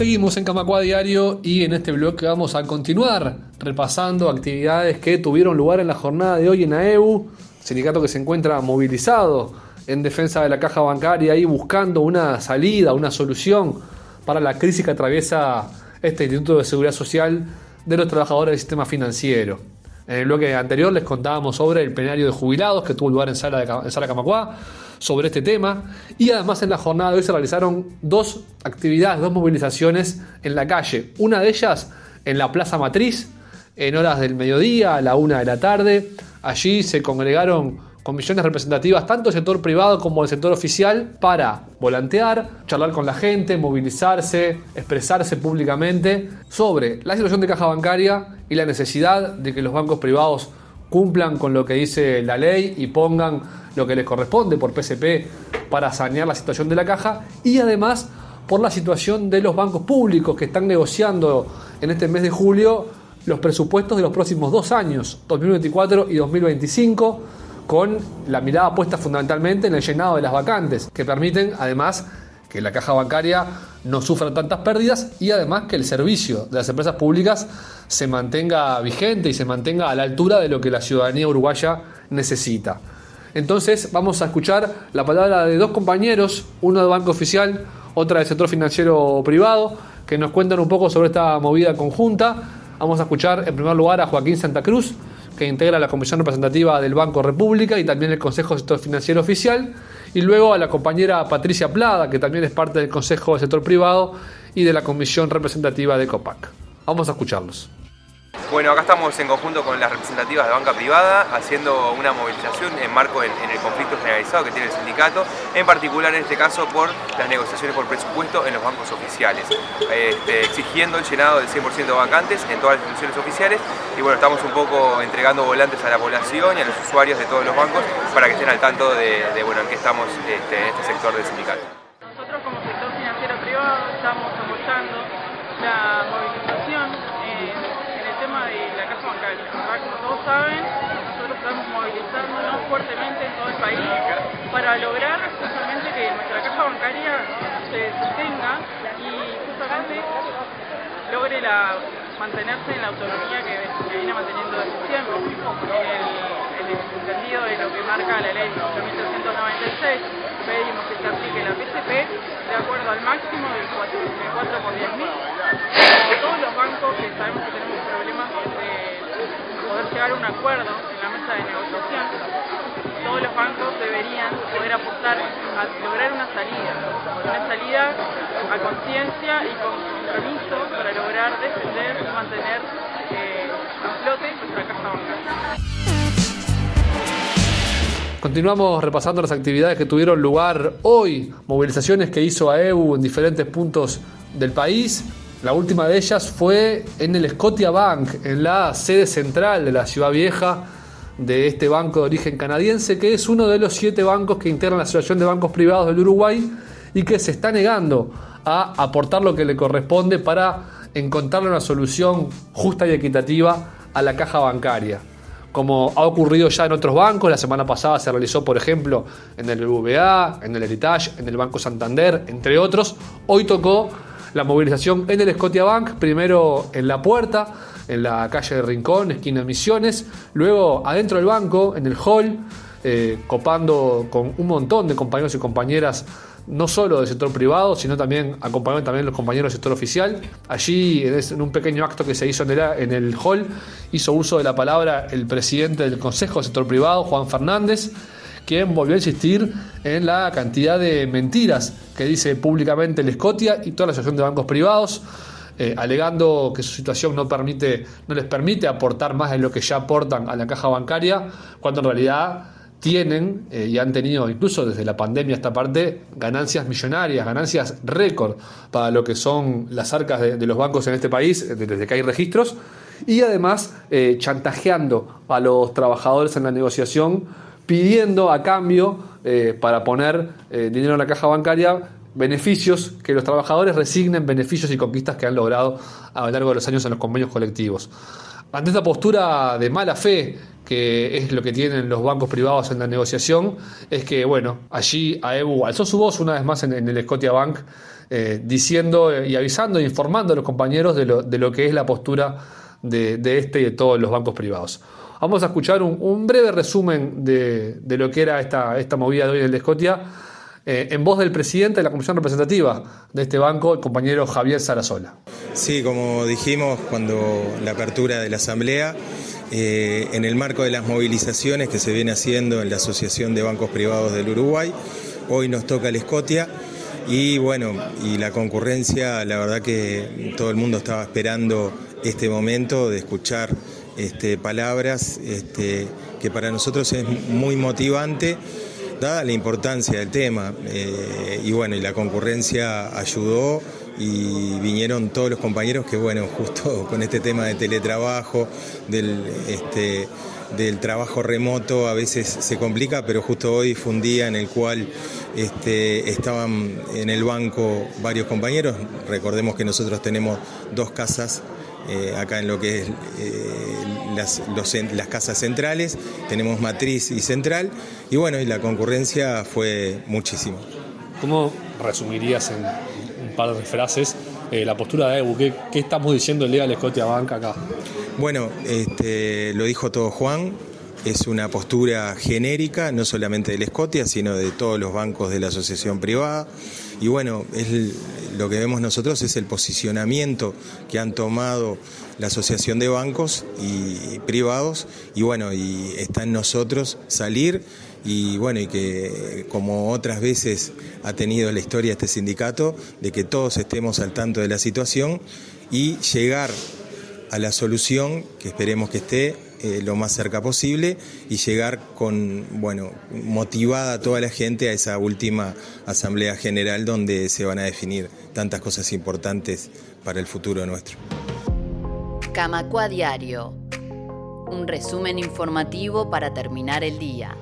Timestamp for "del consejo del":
245.88-246.44